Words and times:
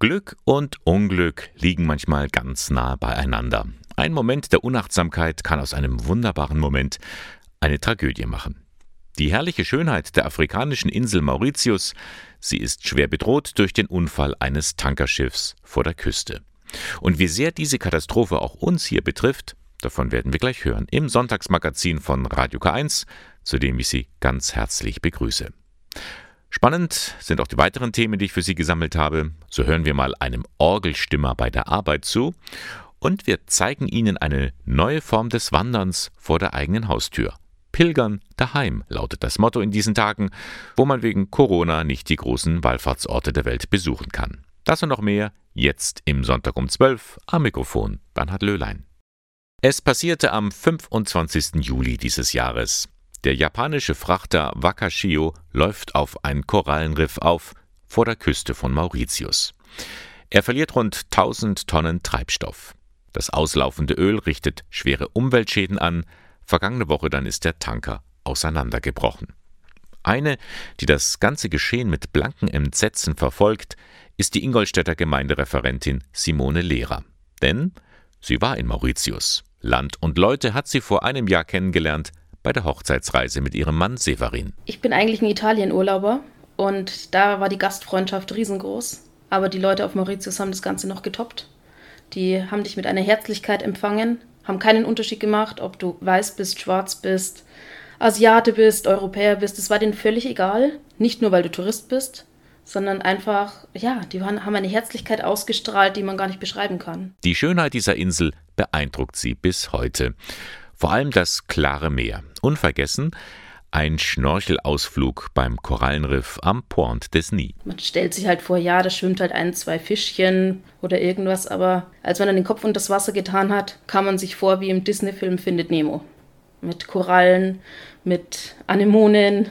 Glück 0.00 0.36
und 0.44 0.76
Unglück 0.84 1.50
liegen 1.56 1.84
manchmal 1.84 2.28
ganz 2.28 2.70
nah 2.70 2.94
beieinander. 2.94 3.66
Ein 3.96 4.12
Moment 4.12 4.52
der 4.52 4.62
Unachtsamkeit 4.62 5.42
kann 5.42 5.58
aus 5.58 5.74
einem 5.74 6.06
wunderbaren 6.06 6.60
Moment 6.60 6.98
eine 7.58 7.80
Tragödie 7.80 8.26
machen. 8.26 8.62
Die 9.18 9.32
herrliche 9.32 9.64
Schönheit 9.64 10.14
der 10.14 10.26
afrikanischen 10.26 10.88
Insel 10.88 11.20
Mauritius, 11.20 11.94
sie 12.38 12.58
ist 12.58 12.86
schwer 12.86 13.08
bedroht 13.08 13.58
durch 13.58 13.72
den 13.72 13.86
Unfall 13.86 14.36
eines 14.38 14.76
Tankerschiffs 14.76 15.56
vor 15.64 15.82
der 15.82 15.94
Küste. 15.94 16.42
Und 17.00 17.18
wie 17.18 17.26
sehr 17.26 17.50
diese 17.50 17.80
Katastrophe 17.80 18.40
auch 18.40 18.54
uns 18.54 18.84
hier 18.84 19.02
betrifft, 19.02 19.56
davon 19.80 20.12
werden 20.12 20.32
wir 20.32 20.38
gleich 20.38 20.64
hören 20.64 20.86
im 20.92 21.08
Sonntagsmagazin 21.08 21.98
von 21.98 22.24
Radio 22.26 22.60
K1, 22.60 23.04
zu 23.42 23.58
dem 23.58 23.80
ich 23.80 23.88
Sie 23.88 24.06
ganz 24.20 24.54
herzlich 24.54 25.02
begrüße. 25.02 25.52
Spannend 26.50 27.14
sind 27.20 27.40
auch 27.40 27.46
die 27.46 27.58
weiteren 27.58 27.92
Themen, 27.92 28.18
die 28.18 28.26
ich 28.26 28.32
für 28.32 28.42
Sie 28.42 28.54
gesammelt 28.54 28.96
habe. 28.96 29.32
So 29.50 29.64
hören 29.64 29.84
wir 29.84 29.94
mal 29.94 30.14
einem 30.18 30.44
Orgelstimmer 30.56 31.34
bei 31.34 31.50
der 31.50 31.68
Arbeit 31.68 32.04
zu 32.04 32.34
und 32.98 33.26
wir 33.26 33.46
zeigen 33.46 33.86
Ihnen 33.86 34.16
eine 34.16 34.52
neue 34.64 35.00
Form 35.00 35.28
des 35.28 35.52
Wanderns 35.52 36.10
vor 36.16 36.38
der 36.38 36.54
eigenen 36.54 36.88
Haustür. 36.88 37.34
Pilgern 37.70 38.20
daheim 38.36 38.82
lautet 38.88 39.22
das 39.22 39.38
Motto 39.38 39.60
in 39.60 39.70
diesen 39.70 39.94
Tagen, 39.94 40.30
wo 40.76 40.84
man 40.84 41.02
wegen 41.02 41.30
Corona 41.30 41.84
nicht 41.84 42.08
die 42.08 42.16
großen 42.16 42.64
Wallfahrtsorte 42.64 43.32
der 43.32 43.44
Welt 43.44 43.70
besuchen 43.70 44.08
kann. 44.10 44.44
Das 44.64 44.82
und 44.82 44.88
noch 44.88 45.00
mehr 45.00 45.32
jetzt 45.54 46.02
im 46.06 46.24
Sonntag 46.24 46.56
um 46.56 46.68
12 46.68 47.18
am 47.26 47.42
Mikrofon 47.42 48.00
Bernhard 48.14 48.42
Löhlein. 48.42 48.84
Es 49.60 49.82
passierte 49.82 50.32
am 50.32 50.50
25. 50.50 51.64
Juli 51.64 51.96
dieses 51.96 52.32
Jahres. 52.32 52.88
Der 53.24 53.34
japanische 53.34 53.94
Frachter 53.94 54.52
Wakashio 54.54 55.34
läuft 55.52 55.94
auf 55.94 56.24
ein 56.24 56.46
Korallenriff 56.46 57.18
auf 57.18 57.54
vor 57.86 58.04
der 58.04 58.16
Küste 58.16 58.54
von 58.54 58.72
Mauritius. 58.72 59.54
Er 60.30 60.42
verliert 60.42 60.74
rund 60.76 61.06
1000 61.10 61.66
Tonnen 61.66 62.02
Treibstoff. 62.02 62.74
Das 63.12 63.30
auslaufende 63.30 63.94
Öl 63.94 64.18
richtet 64.18 64.64
schwere 64.70 65.08
Umweltschäden 65.08 65.78
an. 65.78 66.04
Vergangene 66.44 66.88
Woche 66.88 67.10
dann 67.10 67.26
ist 67.26 67.44
der 67.44 67.58
Tanker 67.58 68.02
auseinandergebrochen. 68.24 69.28
Eine, 70.02 70.38
die 70.80 70.86
das 70.86 71.18
ganze 71.18 71.48
Geschehen 71.48 71.90
mit 71.90 72.12
blanken 72.12 72.48
Entsetzen 72.48 73.16
verfolgt, 73.16 73.76
ist 74.16 74.34
die 74.34 74.44
Ingolstädter 74.44 74.94
Gemeindereferentin 74.94 76.04
Simone 76.12 76.60
Lehrer. 76.60 77.04
Denn 77.42 77.72
sie 78.20 78.40
war 78.40 78.56
in 78.56 78.66
Mauritius. 78.66 79.44
Land 79.60 79.96
und 80.00 80.18
Leute 80.18 80.54
hat 80.54 80.68
sie 80.68 80.80
vor 80.80 81.02
einem 81.02 81.26
Jahr 81.26 81.44
kennengelernt, 81.44 82.12
bei 82.48 82.54
der 82.54 82.64
Hochzeitsreise 82.64 83.42
mit 83.42 83.54
ihrem 83.54 83.76
Mann 83.76 83.98
Severin. 83.98 84.54
Ich 84.64 84.80
bin 84.80 84.94
eigentlich 84.94 85.20
ein 85.20 85.28
Italienurlauber 85.28 86.20
und 86.56 87.14
da 87.14 87.40
war 87.40 87.50
die 87.50 87.58
Gastfreundschaft 87.58 88.34
riesengroß. 88.34 89.04
Aber 89.28 89.50
die 89.50 89.58
Leute 89.58 89.84
auf 89.84 89.94
Mauritius 89.94 90.40
haben 90.40 90.50
das 90.50 90.62
Ganze 90.62 90.88
noch 90.88 91.02
getoppt. 91.02 91.46
Die 92.14 92.42
haben 92.42 92.64
dich 92.64 92.78
mit 92.78 92.86
einer 92.86 93.02
Herzlichkeit 93.02 93.62
empfangen, 93.62 94.22
haben 94.44 94.58
keinen 94.58 94.86
Unterschied 94.86 95.20
gemacht, 95.20 95.60
ob 95.60 95.78
du 95.78 95.98
weiß 96.00 96.36
bist, 96.36 96.58
schwarz 96.58 96.94
bist, 96.94 97.44
Asiate 97.98 98.54
bist, 98.54 98.86
Europäer 98.86 99.36
bist. 99.36 99.58
Das 99.58 99.68
war 99.68 99.78
denen 99.78 99.92
völlig 99.92 100.24
egal. 100.24 100.78
Nicht 100.96 101.20
nur, 101.20 101.32
weil 101.32 101.42
du 101.42 101.50
Tourist 101.50 101.90
bist, 101.90 102.24
sondern 102.64 103.02
einfach, 103.02 103.66
ja, 103.74 104.00
die 104.10 104.22
haben 104.22 104.38
eine 104.38 104.68
Herzlichkeit 104.68 105.22
ausgestrahlt, 105.22 105.98
die 105.98 106.02
man 106.02 106.16
gar 106.16 106.28
nicht 106.28 106.40
beschreiben 106.40 106.78
kann. 106.78 107.14
Die 107.24 107.34
Schönheit 107.34 107.74
dieser 107.74 107.96
Insel 107.96 108.32
beeindruckt 108.56 109.16
sie 109.16 109.34
bis 109.34 109.70
heute. 109.72 110.14
Vor 110.78 110.92
allem 110.92 111.10
das 111.10 111.48
klare 111.48 111.90
Meer. 111.90 112.22
Unvergessen 112.40 113.10
ein 113.70 113.98
Schnorchelausflug 113.98 115.30
beim 115.34 115.56
Korallenriff 115.58 116.38
am 116.42 116.62
Point 116.68 117.12
des 117.14 117.32
Nies. 117.32 117.52
Man 117.64 117.78
stellt 117.80 118.14
sich 118.14 118.26
halt 118.26 118.40
vor, 118.40 118.56
ja, 118.56 118.80
da 118.80 118.88
schwimmt 118.88 119.20
halt 119.20 119.32
ein, 119.32 119.52
zwei 119.54 119.78
Fischchen 119.80 120.62
oder 120.80 121.00
irgendwas, 121.00 121.46
aber 121.46 121.88
als 122.02 122.18
man 122.18 122.28
dann 122.28 122.36
den 122.36 122.44
Kopf 122.44 122.64
unter 122.64 122.74
das 122.74 122.90
Wasser 122.90 123.12
getan 123.12 123.52
hat, 123.52 123.78
kam 123.86 124.06
man 124.06 124.18
sich 124.18 124.36
vor 124.36 124.60
wie 124.60 124.70
im 124.70 124.84
Disney-Film 124.84 125.36
Findet 125.36 125.70
Nemo. 125.70 126.02
Mit 126.60 126.86
Korallen, 126.86 127.58
mit 128.04 128.54
Anemonen, 128.66 129.50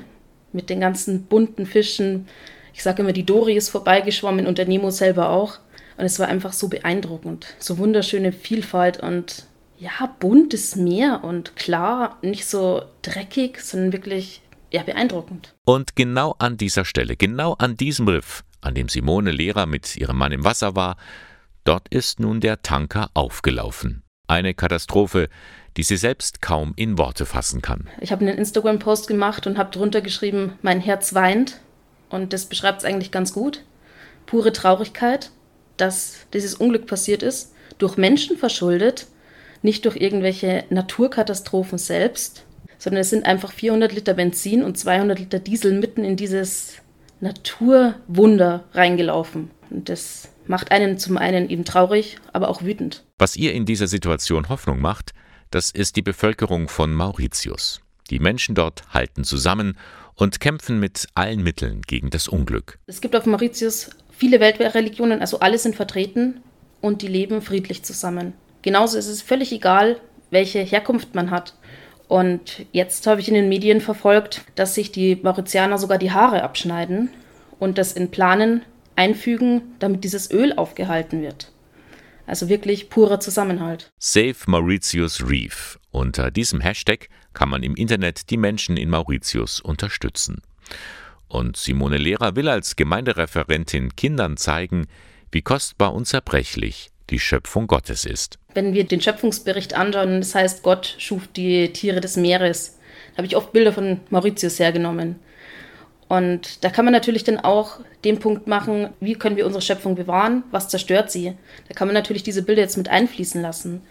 mit 0.52 0.70
den 0.70 0.80
ganzen 0.80 1.26
bunten 1.26 1.66
Fischen. 1.66 2.28
Ich 2.74 2.84
sage 2.84 3.04
immer, 3.04 3.14
die 3.14 3.26
Dori 3.26 3.56
ist 3.56 3.70
vorbeigeschwommen 3.70 4.48
und 4.48 4.58
der 4.58 4.66
Nemo 4.66 4.90
selber 4.90 5.30
auch. 5.30 5.60
Und 5.98 6.06
es 6.06 6.20
war 6.20 6.28
einfach 6.28 6.54
so 6.54 6.70
beeindruckend. 6.70 7.56
So 7.60 7.78
wunderschöne 7.78 8.32
Vielfalt 8.32 9.00
und 9.02 9.46
ja, 9.78 10.16
buntes 10.20 10.76
Meer 10.76 11.24
und 11.24 11.56
klar, 11.56 12.18
nicht 12.22 12.46
so 12.46 12.84
dreckig, 13.02 13.60
sondern 13.62 13.94
wirklich 13.94 14.42
ja, 14.72 14.84
beeindruckend. 14.84 15.56
Und 15.66 15.96
genau 15.96 16.36
an 16.40 16.58
dieser 16.58 16.86
Stelle, 16.86 17.16
genau 17.16 17.54
an 17.54 17.76
diesem 17.76 18.08
Riff, 18.08 18.44
an 18.62 18.76
dem 18.76 18.90
Simone 18.90 19.32
Lehrer 19.32 19.66
mit 19.66 19.96
ihrem 19.96 20.18
Mann 20.18 20.32
im 20.32 20.44
Wasser 20.44 20.76
war, 20.76 20.98
dort 21.64 21.88
ist 21.90 22.20
nun 22.20 22.42
der 22.42 22.62
Tanker 22.62 23.10
aufgelaufen. 23.14 24.04
Eine 24.28 24.54
Katastrophe, 24.54 25.30
die 25.78 25.84
sie 25.84 25.96
selbst 25.96 26.42
kaum 26.42 26.74
in 26.76 26.98
Worte 26.98 27.26
fassen 27.26 27.62
kann. 27.62 27.88
Ich 28.02 28.12
habe 28.12 28.26
einen 28.26 28.38
Instagram-Post 28.38 29.08
gemacht 29.08 29.48
und 29.48 29.58
habe 29.58 29.72
drunter 29.72 30.02
geschrieben, 30.02 30.54
mein 30.62 30.82
Herz 30.82 31.14
weint. 31.14 31.62
Und 32.10 32.34
das 32.34 32.46
beschreibt 32.46 32.80
es 32.80 32.86
eigentlich 32.86 33.12
ganz 33.12 33.32
gut. 33.32 33.64
Pure 34.26 34.52
Traurigkeit, 34.52 35.32
dass 35.78 36.28
dieses 36.34 36.56
Unglück 36.56 36.88
passiert 36.88 37.24
ist, 37.24 37.54
durch 37.78 37.96
Menschen 37.96 38.38
verschuldet, 38.38 39.08
nicht 39.62 39.86
durch 39.86 39.96
irgendwelche 39.96 40.66
Naturkatastrophen 40.70 41.78
selbst, 41.78 42.46
sondern 42.78 43.02
es 43.02 43.10
sind 43.10 43.26
einfach 43.26 43.52
400 43.52 43.94
Liter 43.94 44.14
Benzin 44.14 44.64
und 44.64 44.78
200 44.78 45.20
Liter 45.20 45.40
Diesel 45.40 45.80
mitten 45.80 46.04
in 46.04 46.16
dieses 46.16 46.76
Naturwunder 47.20 48.66
reingelaufen. 48.74 49.52
Und 49.70 49.90
das 49.90 50.30
macht 50.46 50.72
einen 50.72 50.98
zum 50.98 51.18
einen 51.18 51.50
eben 51.50 51.66
traurig, 51.66 52.18
aber 52.34 52.50
auch 52.50 52.62
wütend. 52.62 53.04
Was 53.18 53.36
ihr 53.36 53.54
in 53.54 53.66
dieser 53.66 53.88
Situation 53.88 54.50
Hoffnung 54.50 54.80
macht, 54.80 55.14
das 55.52 55.72
ist 55.72 55.96
die 55.96 56.02
Bevölkerung 56.02 56.68
von 56.70 56.94
Mauritius. 56.94 57.82
Die 58.10 58.20
Menschen 58.20 58.56
dort 58.56 58.84
halten 58.94 59.24
zusammen 59.24 59.78
und 60.16 60.40
kämpfen 60.40 60.80
mit 60.80 61.08
allen 61.16 61.44
Mitteln 61.44 61.82
gegen 61.82 62.10
das 62.10 62.28
Unglück. 62.28 62.80
Es 62.88 63.02
gibt 63.02 63.16
auf 63.16 63.26
Mauritius 63.26 63.90
viele 64.12 64.40
Weltreligionen, 64.40 65.22
also 65.22 65.40
alle 65.40 65.58
sind 65.58 65.76
vertreten 65.76 66.42
und 66.82 67.02
die 67.02 67.08
leben 67.08 67.42
friedlich 67.42 67.84
zusammen. 67.84 68.34
Genauso 68.68 68.98
ist 68.98 69.08
es 69.08 69.22
völlig 69.22 69.54
egal, 69.54 69.98
welche 70.30 70.60
Herkunft 70.60 71.16
man 71.16 71.32
hat. 71.32 71.54
Und 72.10 72.66
jetzt 72.74 73.08
habe 73.08 73.22
ich 73.22 73.30
in 73.30 73.34
den 73.34 73.48
Medien 73.48 73.80
verfolgt, 73.80 74.42
dass 74.56 74.76
sich 74.76 74.92
die 74.92 75.16
Mauritianer 75.16 75.78
sogar 75.78 75.98
die 75.98 76.12
Haare 76.12 76.44
abschneiden 76.44 77.08
und 77.60 77.78
das 77.78 77.94
in 77.94 78.12
Planen 78.12 78.64
einfügen, 78.98 79.62
damit 79.80 80.04
dieses 80.04 80.30
Öl 80.30 80.52
aufgehalten 80.52 81.22
wird. 81.22 81.54
Also 82.26 82.50
wirklich 82.50 82.90
purer 82.90 83.22
Zusammenhalt. 83.22 83.90
Save 84.00 84.36
Mauritius 84.48 85.26
Reef. 85.26 85.80
Unter 85.92 86.30
diesem 86.30 86.60
Hashtag 86.60 87.08
kann 87.32 87.48
man 87.48 87.64
im 87.64 87.74
Internet 87.74 88.30
die 88.32 88.38
Menschen 88.38 88.76
in 88.76 88.90
Mauritius 88.90 89.62
unterstützen. 89.62 90.42
Und 91.30 91.56
Simone 91.56 92.00
Lehrer 92.00 92.36
will 92.36 92.50
als 92.50 92.76
Gemeindereferentin 92.76 93.96
Kindern 93.96 94.36
zeigen, 94.36 94.88
wie 95.32 95.42
kostbar 95.42 95.94
und 95.94 96.06
zerbrechlich 96.06 96.92
die 97.10 97.20
Schöpfung 97.20 97.68
Gottes 97.68 98.06
ist. 98.06 98.38
Wenn 98.54 98.74
wir 98.74 98.86
den 98.86 99.02
Schöpfungsbericht 99.02 99.74
anschauen, 99.74 100.20
das 100.20 100.36
heißt, 100.36 100.64
Gott 100.64 100.96
schuf 100.98 101.28
die 101.28 101.72
Tiere 101.74 102.02
des 102.02 102.18
Meeres, 102.18 102.78
da 103.12 103.18
habe 103.18 103.28
ich 103.28 103.36
oft 103.36 103.52
Bilder 103.54 103.74
von 103.74 104.00
Mauritius 104.10 104.60
hergenommen. 104.60 105.20
Und 106.08 106.64
da 106.64 106.70
kann 106.70 106.86
man 106.86 106.94
natürlich 106.94 107.24
dann 107.24 107.40
auch 107.40 107.80
den 108.06 108.20
Punkt 108.20 108.48
machen, 108.48 108.90
wie 109.02 109.16
können 109.16 109.36
wir 109.36 109.46
unsere 109.46 109.62
Schöpfung 109.62 109.96
bewahren, 109.96 110.44
was 110.52 110.70
zerstört 110.70 111.12
sie. 111.12 111.34
Da 111.68 111.74
kann 111.74 111.88
man 111.88 111.96
natürlich 111.96 112.24
diese 112.24 112.44
Bilder 112.44 112.62
jetzt 112.62 112.78
mit 112.78 112.88
einfließen 112.88 113.42
lassen 113.42 113.82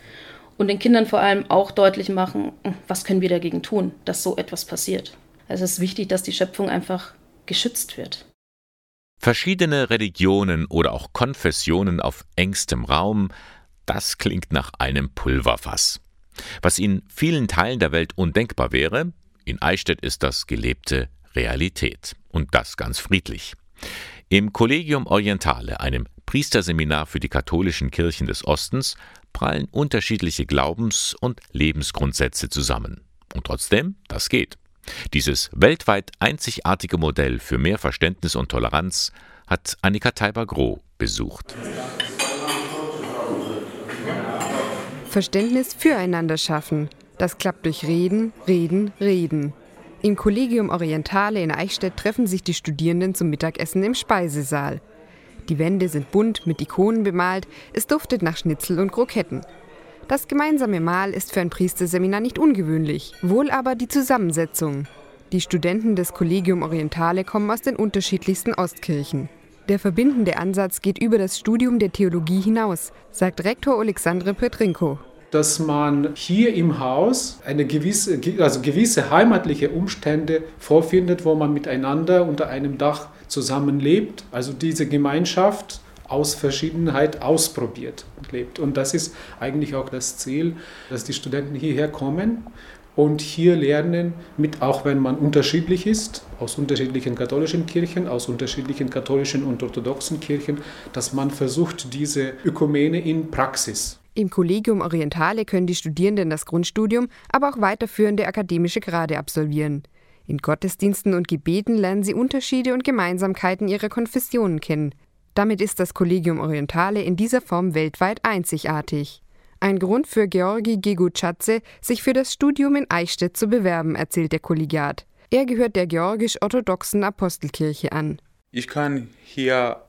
und 0.56 0.68
den 0.68 0.78
Kindern 0.78 1.06
vor 1.06 1.20
allem 1.20 1.50
auch 1.50 1.70
deutlich 1.70 2.08
machen, 2.08 2.52
was 2.88 3.04
können 3.04 3.20
wir 3.20 3.28
dagegen 3.28 3.62
tun, 3.62 3.92
dass 4.04 4.22
so 4.22 4.36
etwas 4.36 4.64
passiert. 4.64 5.12
Also 5.48 5.64
es 5.64 5.72
ist 5.72 5.80
wichtig, 5.80 6.08
dass 6.08 6.22
die 6.22 6.32
Schöpfung 6.32 6.70
einfach 6.70 7.14
geschützt 7.44 7.98
wird. 7.98 8.24
Verschiedene 9.18 9.90
Religionen 9.90 10.66
oder 10.66 10.92
auch 10.92 11.12
Konfessionen 11.12 12.00
auf 12.00 12.24
engstem 12.36 12.84
Raum, 12.84 13.30
das 13.84 14.18
klingt 14.18 14.52
nach 14.52 14.72
einem 14.78 15.10
Pulverfass. 15.10 16.00
Was 16.62 16.78
in 16.78 17.02
vielen 17.08 17.48
Teilen 17.48 17.78
der 17.78 17.92
Welt 17.92 18.16
undenkbar 18.16 18.72
wäre, 18.72 19.12
in 19.44 19.60
Eichstätt 19.62 20.00
ist 20.00 20.22
das 20.22 20.46
gelebte 20.46 21.08
Realität. 21.34 22.16
Und 22.28 22.54
das 22.54 22.76
ganz 22.76 22.98
friedlich. 22.98 23.54
Im 24.28 24.52
Collegium 24.52 25.06
Orientale, 25.06 25.80
einem 25.80 26.06
Priesterseminar 26.26 27.06
für 27.06 27.20
die 27.20 27.28
katholischen 27.28 27.90
Kirchen 27.90 28.26
des 28.26 28.44
Ostens, 28.44 28.96
prallen 29.32 29.66
unterschiedliche 29.70 30.46
Glaubens- 30.46 31.14
und 31.18 31.40
Lebensgrundsätze 31.52 32.48
zusammen. 32.48 33.02
Und 33.34 33.46
trotzdem, 33.46 33.96
das 34.08 34.28
geht. 34.28 34.58
Dieses 35.14 35.50
weltweit 35.52 36.12
einzigartige 36.18 36.98
Modell 36.98 37.38
für 37.38 37.58
mehr 37.58 37.78
Verständnis 37.78 38.36
und 38.36 38.50
Toleranz 38.50 39.12
hat 39.46 39.76
Annika 39.82 40.10
Teiber-Groh 40.10 40.80
besucht. 40.98 41.54
Verständnis 45.08 45.72
füreinander 45.72 46.36
schaffen. 46.36 46.88
Das 47.18 47.38
klappt 47.38 47.64
durch 47.64 47.84
Reden, 47.84 48.32
Reden, 48.46 48.92
Reden. 49.00 49.54
Im 50.02 50.14
Collegium 50.14 50.68
Orientale 50.68 51.42
in 51.42 51.50
Eichstätt 51.50 51.96
treffen 51.96 52.26
sich 52.26 52.42
die 52.42 52.54
Studierenden 52.54 53.14
zum 53.14 53.30
Mittagessen 53.30 53.82
im 53.82 53.94
Speisesaal. 53.94 54.80
Die 55.48 55.58
Wände 55.58 55.88
sind 55.88 56.10
bunt 56.10 56.46
mit 56.46 56.60
Ikonen 56.60 57.02
bemalt, 57.02 57.48
es 57.72 57.86
duftet 57.86 58.20
nach 58.20 58.36
Schnitzel 58.36 58.78
und 58.78 58.92
Kroketten. 58.92 59.40
Das 60.08 60.28
gemeinsame 60.28 60.80
Mahl 60.80 61.10
ist 61.10 61.32
für 61.32 61.40
ein 61.40 61.50
Priesterseminar 61.50 62.20
nicht 62.20 62.38
ungewöhnlich, 62.38 63.12
wohl 63.22 63.50
aber 63.50 63.74
die 63.74 63.88
Zusammensetzung. 63.88 64.86
Die 65.32 65.40
Studenten 65.40 65.96
des 65.96 66.12
Collegium 66.12 66.62
Orientale 66.62 67.24
kommen 67.24 67.50
aus 67.50 67.62
den 67.62 67.74
unterschiedlichsten 67.74 68.54
Ostkirchen. 68.54 69.28
Der 69.68 69.80
verbindende 69.80 70.38
Ansatz 70.38 70.80
geht 70.80 71.02
über 71.02 71.18
das 71.18 71.36
Studium 71.36 71.80
der 71.80 71.90
Theologie 71.90 72.40
hinaus, 72.40 72.92
sagt 73.10 73.44
Rektor 73.44 73.80
Alexandre 73.80 74.32
Petrinko 74.32 75.00
dass 75.32 75.58
man 75.58 76.10
hier 76.14 76.54
im 76.54 76.78
Haus 76.78 77.40
eine 77.44 77.66
gewisse, 77.66 78.18
also 78.38 78.60
gewisse 78.62 79.10
heimatliche 79.10 79.70
Umstände 79.70 80.44
vorfindet, 80.58 81.24
wo 81.24 81.34
man 81.34 81.52
miteinander 81.52 82.26
unter 82.26 82.48
einem 82.48 82.78
Dach 82.78 83.08
zusammenlebt. 83.26 84.24
Also 84.30 84.52
diese 84.52 84.86
Gemeinschaft 84.86 85.80
aus 86.08 86.34
Verschiedenheit 86.34 87.22
ausprobiert 87.22 88.04
und 88.16 88.32
lebt. 88.32 88.58
Und 88.58 88.76
das 88.76 88.94
ist 88.94 89.14
eigentlich 89.40 89.74
auch 89.74 89.88
das 89.88 90.18
Ziel, 90.18 90.56
dass 90.90 91.04
die 91.04 91.12
Studenten 91.12 91.54
hierher 91.54 91.88
kommen 91.88 92.46
und 92.94 93.20
hier 93.20 93.56
lernen, 93.56 94.14
mit, 94.36 94.62
auch 94.62 94.84
wenn 94.84 94.98
man 94.98 95.16
unterschiedlich 95.16 95.86
ist, 95.86 96.24
aus 96.40 96.56
unterschiedlichen 96.56 97.14
katholischen 97.14 97.66
Kirchen, 97.66 98.08
aus 98.08 98.28
unterschiedlichen 98.28 98.88
katholischen 98.88 99.44
und 99.44 99.62
orthodoxen 99.62 100.20
Kirchen, 100.20 100.62
dass 100.92 101.12
man 101.12 101.30
versucht, 101.30 101.92
diese 101.92 102.32
Ökumene 102.44 103.00
in 103.00 103.30
Praxis 103.30 103.98
im 104.16 104.30
Collegium 104.30 104.80
Orientale 104.80 105.44
können 105.44 105.66
die 105.66 105.74
Studierenden 105.74 106.30
das 106.30 106.46
Grundstudium, 106.46 107.08
aber 107.28 107.50
auch 107.50 107.60
weiterführende 107.60 108.26
akademische 108.26 108.80
Grade 108.80 109.18
absolvieren. 109.18 109.82
In 110.26 110.38
Gottesdiensten 110.38 111.14
und 111.14 111.28
Gebeten 111.28 111.76
lernen 111.76 112.02
sie 112.02 112.14
Unterschiede 112.14 112.72
und 112.72 112.82
Gemeinsamkeiten 112.82 113.68
ihrer 113.68 113.88
Konfessionen 113.88 114.60
kennen. 114.60 114.94
Damit 115.36 115.60
ist 115.60 115.80
das 115.80 115.92
Collegium 115.92 116.40
Orientale 116.40 117.02
in 117.02 117.14
dieser 117.14 117.42
Form 117.42 117.74
weltweit 117.74 118.20
einzigartig. 118.22 119.20
Ein 119.60 119.78
Grund 119.78 120.06
für 120.06 120.28
Georgi 120.28 120.78
Geguchatze, 120.78 121.60
sich 121.82 122.02
für 122.02 122.14
das 122.14 122.32
Studium 122.32 122.74
in 122.74 122.86
Eichstätt 122.88 123.36
zu 123.36 123.46
bewerben, 123.46 123.96
erzählt 123.96 124.32
der 124.32 124.40
Kollegiat. 124.40 125.04
Er 125.30 125.44
gehört 125.44 125.76
der 125.76 125.86
georgisch-orthodoxen 125.86 127.04
Apostelkirche 127.04 127.92
an. 127.92 128.18
Ich 128.50 128.66
kann 128.66 129.10
hier 129.24 129.82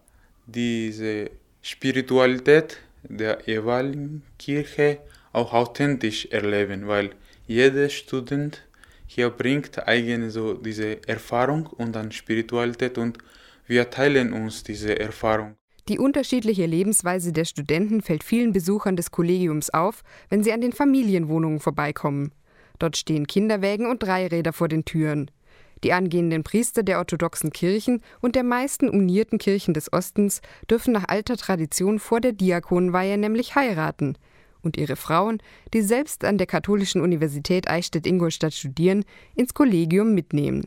diese 0.47 1.31
Spiritualität 1.61 2.79
der 3.03 3.39
jeweiligen 3.45 4.23
Kirche 4.37 4.97
auch 5.31 5.53
authentisch 5.53 6.25
erleben, 6.25 6.87
weil 6.87 7.11
jeder 7.47 7.87
Student 7.87 8.63
hier 9.05 9.29
bringt 9.29 9.87
eigene 9.87 10.29
so 10.29 10.55
diese 10.55 11.07
Erfahrung 11.07 11.67
und 11.67 11.95
dann 11.95 12.11
Spiritualität 12.11 12.97
und 12.97 13.17
wir 13.67 13.89
teilen 13.89 14.33
uns 14.33 14.63
diese 14.63 14.99
Erfahrung. 14.99 15.55
Die 15.87 15.99
unterschiedliche 15.99 16.65
Lebensweise 16.65 17.31
der 17.31 17.45
Studenten 17.45 18.01
fällt 18.01 18.23
vielen 18.23 18.51
Besuchern 18.51 18.97
des 18.97 19.11
Kollegiums 19.11 19.69
auf, 19.69 20.03
wenn 20.29 20.43
sie 20.43 20.51
an 20.51 20.61
den 20.61 20.73
Familienwohnungen 20.73 21.59
vorbeikommen. 21.59 22.33
Dort 22.79 22.97
stehen 22.97 23.27
Kinderwägen 23.27 23.89
und 23.89 24.03
Dreiräder 24.03 24.51
vor 24.51 24.67
den 24.67 24.83
Türen. 24.83 25.31
Die 25.83 25.93
angehenden 25.93 26.43
Priester 26.43 26.83
der 26.83 26.97
orthodoxen 26.97 27.51
Kirchen 27.51 28.01
und 28.19 28.35
der 28.35 28.43
meisten 28.43 28.89
unierten 28.89 29.37
Kirchen 29.37 29.73
des 29.73 29.93
Ostens 29.93 30.41
dürfen 30.69 30.91
nach 30.91 31.05
alter 31.07 31.37
Tradition 31.37 31.99
vor 31.99 32.19
der 32.19 32.33
Diakonweihe 32.33 33.17
nämlich 33.17 33.55
heiraten 33.55 34.17
und 34.61 34.75
ihre 34.75 34.95
Frauen, 34.95 35.41
die 35.73 35.81
selbst 35.81 36.25
an 36.25 36.37
der 36.37 36.47
Katholischen 36.47 37.01
Universität 37.01 37.69
Eichstätt-Ingolstadt 37.69 38.53
studieren, 38.53 39.05
ins 39.35 39.53
Kollegium 39.53 40.13
mitnehmen. 40.13 40.65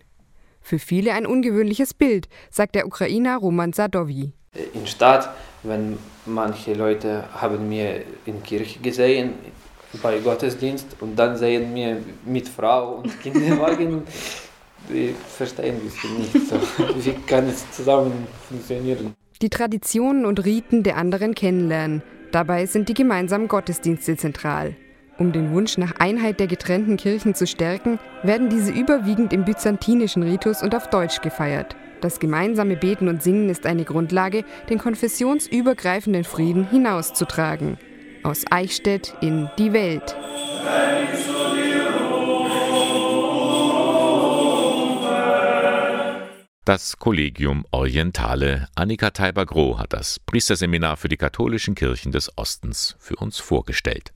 Für 0.70 0.78
viele 0.78 1.14
ein 1.14 1.26
ungewöhnliches 1.26 1.94
Bild, 1.94 2.28
sagt 2.49 2.76
der 2.76 2.87
Ukrainer 2.87 3.38
Roman 3.38 3.72
Sadowi. 3.72 4.31
In 4.72 4.87
Stadt, 4.87 5.28
wenn 5.64 5.99
manche 6.26 6.75
Leute 6.75 7.25
haben 7.34 7.69
mir 7.69 8.05
in 8.25 8.40
Kirche 8.44 8.78
gesehen, 8.78 9.32
bei 10.00 10.20
Gottesdienst 10.20 10.87
und 11.00 11.17
dann 11.17 11.37
sehen 11.37 11.75
wir 11.75 11.96
mit 12.25 12.49
Frau 12.49 12.99
und 12.99 13.20
Kinderwagen 13.22 14.05
die 14.88 15.12
verstehen 15.37 15.81
das 15.84 16.08
nicht. 16.08 16.49
So. 16.49 16.56
Wie 17.05 17.14
kann 17.26 17.49
es 17.49 17.69
zusammen 17.72 18.28
funktionieren? 18.49 19.17
Die 19.43 19.50
Traditionen 19.50 20.25
und 20.25 20.44
Riten 20.44 20.84
der 20.84 20.99
anderen 20.99 21.34
kennenlernen. 21.34 22.05
Dabei 22.31 22.67
sind 22.67 22.88
die 22.88 22.94
gemeinsamen 22.94 23.49
Gottesdienste 23.49 24.17
zentral. 24.17 24.76
Um 25.20 25.32
den 25.32 25.52
Wunsch 25.52 25.76
nach 25.76 25.96
Einheit 25.99 26.40
der 26.40 26.46
getrennten 26.46 26.96
Kirchen 26.96 27.34
zu 27.34 27.46
stärken, 27.46 27.99
werden 28.22 28.49
diese 28.49 28.72
überwiegend 28.72 29.34
im 29.34 29.44
byzantinischen 29.44 30.22
Ritus 30.22 30.62
und 30.62 30.75
auf 30.75 30.88
Deutsch 30.88 31.20
gefeiert. 31.20 31.76
Das 32.00 32.20
gemeinsame 32.20 32.75
Beten 32.75 33.06
und 33.06 33.22
Singen 33.22 33.50
ist 33.50 33.67
eine 33.67 33.84
Grundlage, 33.84 34.46
den 34.70 34.78
konfessionsübergreifenden 34.78 36.25
Frieden 36.25 36.67
hinauszutragen. 36.70 37.76
Aus 38.22 38.44
Eichstätt 38.50 39.14
in 39.20 39.50
die 39.58 39.75
Welt. 39.75 40.17
Das 46.64 46.96
Collegium 46.96 47.67
Orientale 47.72 48.69
Annika 48.75 49.11
Teiber-Groh 49.11 49.78
hat 49.78 49.93
das 49.93 50.19
Priesterseminar 50.19 50.96
für 50.96 51.08
die 51.08 51.19
katholischen 51.19 51.75
Kirchen 51.75 52.11
des 52.11 52.38
Ostens 52.38 52.96
für 52.99 53.17
uns 53.17 53.38
vorgestellt. 53.38 54.14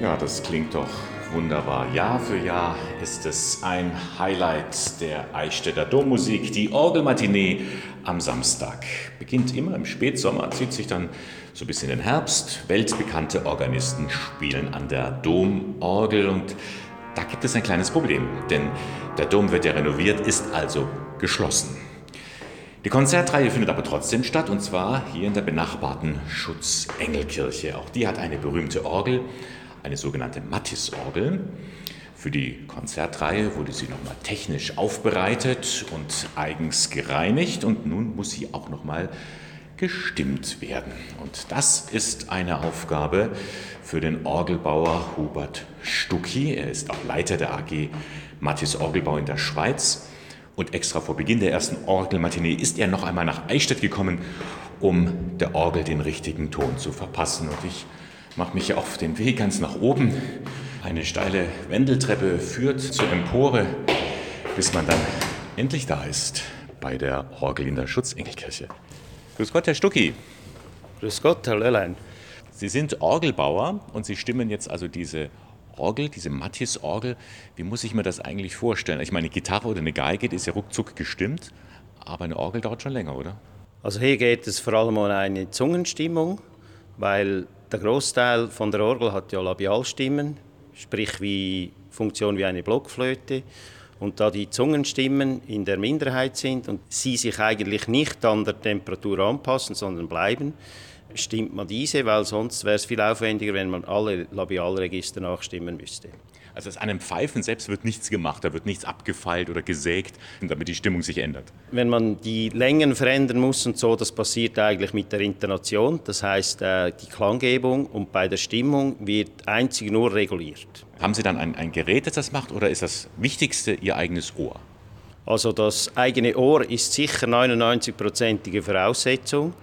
Ja, 0.00 0.16
das 0.18 0.42
klingt 0.42 0.74
doch 0.74 0.88
wunderbar. 1.32 1.92
Jahr 1.94 2.20
für 2.20 2.36
Jahr 2.36 2.76
ist 3.02 3.26
es 3.26 3.62
ein 3.62 3.90
Highlight 4.18 5.00
der 5.00 5.34
Eichstätter 5.34 5.84
Dommusik. 5.84 6.52
Die 6.52 6.72
Orgelmatinee 6.72 7.62
am 8.04 8.20
Samstag 8.20 8.84
beginnt 9.18 9.56
immer 9.56 9.74
im 9.74 9.86
Spätsommer, 9.86 10.50
zieht 10.50 10.72
sich 10.72 10.86
dann 10.86 11.08
so 11.52 11.66
bis 11.66 11.82
in 11.82 11.88
den 11.88 12.00
Herbst. 12.00 12.68
Weltbekannte 12.68 13.46
Organisten 13.46 14.08
spielen 14.10 14.74
an 14.74 14.88
der 14.88 15.10
Domorgel 15.10 16.28
und 16.28 16.54
da 17.14 17.22
gibt 17.24 17.44
es 17.44 17.54
ein 17.56 17.62
kleines 17.62 17.90
Problem, 17.90 18.28
denn 18.50 18.70
der 19.18 19.26
Dom 19.26 19.50
wird 19.52 19.64
ja 19.64 19.72
renoviert, 19.72 20.20
ist 20.26 20.52
also 20.52 20.88
geschlossen. 21.18 21.83
Die 22.84 22.90
Konzertreihe 22.90 23.50
findet 23.50 23.70
aber 23.70 23.82
trotzdem 23.82 24.24
statt 24.24 24.50
und 24.50 24.60
zwar 24.60 25.06
hier 25.14 25.26
in 25.26 25.32
der 25.32 25.40
benachbarten 25.40 26.20
Schutzengelkirche. 26.28 27.78
Auch 27.78 27.88
die 27.88 28.06
hat 28.06 28.18
eine 28.18 28.36
berühmte 28.36 28.84
Orgel 28.84 29.22
eine 29.82 29.96
sogenannte 29.96 30.42
Mattis-Orgel. 30.42 31.40
Für 32.14 32.30
die 32.30 32.66
Konzertreihe 32.66 33.56
wurde 33.56 33.72
sie 33.72 33.86
nochmal 33.86 34.14
technisch 34.22 34.76
aufbereitet 34.76 35.86
und 35.92 36.28
eigens 36.36 36.90
gereinigt 36.90 37.64
und 37.64 37.86
nun 37.86 38.16
muss 38.16 38.32
sie 38.32 38.52
auch 38.52 38.68
nochmal 38.68 39.08
gestimmt 39.78 40.60
werden. 40.60 40.92
Und 41.22 41.46
das 41.48 41.88
ist 41.90 42.28
eine 42.28 42.64
Aufgabe 42.64 43.30
für 43.82 44.02
den 44.02 44.26
Orgelbauer 44.26 45.16
Hubert 45.16 45.64
Stucki. 45.82 46.54
Er 46.54 46.70
ist 46.70 46.90
auch 46.90 47.02
Leiter 47.08 47.38
der 47.38 47.54
AG 47.54 47.88
Mattis 48.40 48.76
Orgelbau 48.76 49.16
in 49.16 49.24
der 49.24 49.38
Schweiz. 49.38 50.10
Und 50.56 50.72
extra 50.72 51.00
vor 51.00 51.16
Beginn 51.16 51.40
der 51.40 51.50
ersten 51.50 51.88
Orgelmatinee 51.88 52.52
ist 52.52 52.78
er 52.78 52.86
noch 52.86 53.02
einmal 53.02 53.24
nach 53.24 53.48
Eichstätt 53.48 53.80
gekommen, 53.80 54.18
um 54.80 55.36
der 55.38 55.54
Orgel 55.54 55.82
den 55.82 56.00
richtigen 56.00 56.50
Ton 56.50 56.78
zu 56.78 56.92
verpassen. 56.92 57.48
Und 57.48 57.58
ich 57.66 57.86
mache 58.36 58.54
mich 58.54 58.74
auf 58.74 58.96
den 58.96 59.18
Weg 59.18 59.38
ganz 59.38 59.58
nach 59.58 59.80
oben. 59.80 60.14
Eine 60.84 61.04
steile 61.04 61.46
Wendeltreppe 61.68 62.38
führt 62.38 62.80
zur 62.80 63.10
Empore, 63.10 63.66
bis 64.54 64.74
man 64.74 64.86
dann 64.86 65.00
endlich 65.56 65.86
da 65.86 66.04
ist 66.04 66.42
bei 66.80 66.98
der 66.98 67.30
Orgel 67.40 67.66
in 67.66 67.74
der 67.74 67.86
Schutzengelkirche. 67.86 68.68
Grüß 69.36 69.52
Gott, 69.52 69.66
Herr 69.66 69.74
Stucki. 69.74 70.14
Grüß 71.00 71.22
Gott, 71.22 71.46
Herr 71.46 71.56
Löhlein. 71.56 71.96
Sie 72.52 72.68
sind 72.68 73.00
Orgelbauer 73.00 73.80
und 73.92 74.06
Sie 74.06 74.14
stimmen 74.14 74.50
jetzt 74.50 74.70
also 74.70 74.86
diese 74.86 75.30
Orgel, 75.78 76.08
diese 76.08 76.30
Mattis-Orgel. 76.30 77.16
Wie 77.56 77.62
muss 77.62 77.84
ich 77.84 77.94
mir 77.94 78.02
das 78.02 78.20
eigentlich 78.20 78.56
vorstellen? 78.56 79.00
Ich 79.00 79.12
meine, 79.12 79.26
eine 79.26 79.34
Gitarre 79.34 79.68
oder 79.68 79.80
eine 79.80 79.92
Geige 79.92 80.34
ist 80.34 80.46
ja 80.46 80.52
ruckzuck 80.52 80.96
gestimmt, 80.96 81.52
aber 82.04 82.24
eine 82.24 82.36
Orgel 82.36 82.60
dauert 82.60 82.82
schon 82.82 82.92
länger, 82.92 83.16
oder? 83.16 83.36
Also 83.82 84.00
hier 84.00 84.16
geht 84.16 84.46
es 84.46 84.60
vor 84.60 84.74
allem 84.74 84.96
um 84.96 85.04
eine 85.04 85.50
Zungenstimmung, 85.50 86.40
weil 86.96 87.46
der 87.70 87.80
Großteil 87.80 88.48
von 88.48 88.70
der 88.70 88.80
Orgel 88.80 89.12
hat 89.12 89.32
ja 89.32 89.40
Labialstimmen, 89.40 90.36
sprich 90.74 91.20
wie 91.20 91.72
Funktion 91.90 92.36
wie 92.38 92.44
eine 92.44 92.62
Blockflöte. 92.62 93.42
Und 94.00 94.20
da 94.20 94.30
die 94.30 94.50
Zungenstimmen 94.50 95.42
in 95.46 95.64
der 95.64 95.78
Minderheit 95.78 96.36
sind 96.36 96.68
und 96.68 96.80
sie 96.88 97.16
sich 97.16 97.38
eigentlich 97.38 97.88
nicht 97.88 98.24
an 98.24 98.44
der 98.44 98.60
Temperatur 98.60 99.20
anpassen, 99.20 99.74
sondern 99.74 100.08
bleiben, 100.08 100.54
stimmt 101.14 101.54
man 101.54 101.66
diese, 101.66 102.04
weil 102.04 102.24
sonst 102.24 102.64
wäre 102.64 102.76
es 102.76 102.84
viel 102.84 103.00
aufwendiger, 103.00 103.54
wenn 103.54 103.70
man 103.70 103.84
alle 103.84 104.26
Labialregister 104.30 105.20
nachstimmen 105.20 105.76
müsste. 105.76 106.08
Also 106.54 106.70
an 106.70 106.88
einem 106.88 107.00
Pfeifen 107.00 107.42
selbst 107.42 107.68
wird 107.68 107.84
nichts 107.84 108.10
gemacht, 108.10 108.44
da 108.44 108.52
wird 108.52 108.64
nichts 108.64 108.84
abgefeilt 108.84 109.50
oder 109.50 109.62
gesägt, 109.62 110.14
damit 110.40 110.68
die 110.68 110.74
Stimmung 110.76 111.02
sich 111.02 111.18
ändert. 111.18 111.52
Wenn 111.72 111.88
man 111.88 112.20
die 112.20 112.48
Längen 112.50 112.94
verändern 112.94 113.38
muss 113.38 113.66
und 113.66 113.76
so, 113.76 113.96
das 113.96 114.12
passiert 114.12 114.56
eigentlich 114.58 114.92
mit 114.92 115.10
der 115.10 115.20
Intonation, 115.20 115.98
das 116.04 116.22
heißt 116.22 116.62
äh, 116.62 116.92
die 116.92 117.06
Klanggebung 117.06 117.86
und 117.86 118.12
bei 118.12 118.28
der 118.28 118.36
Stimmung 118.36 118.96
wird 119.00 119.48
einzig 119.48 119.90
nur 119.90 120.14
reguliert. 120.14 120.86
Haben 121.00 121.14
Sie 121.14 121.24
dann 121.24 121.38
ein, 121.38 121.56
ein 121.56 121.72
Gerät, 121.72 122.06
das 122.06 122.14
das 122.14 122.30
macht 122.30 122.52
oder 122.52 122.70
ist 122.70 122.82
das 122.82 123.08
Wichtigste 123.16 123.72
Ihr 123.72 123.96
eigenes 123.96 124.34
Ohr? 124.36 124.60
Also 125.26 125.52
das 125.52 125.96
eigene 125.96 126.36
Ohr 126.36 126.68
ist 126.70 126.92
sicher 126.92 127.26
99-prozentige 127.26 128.62
Voraussetzung 128.62 129.54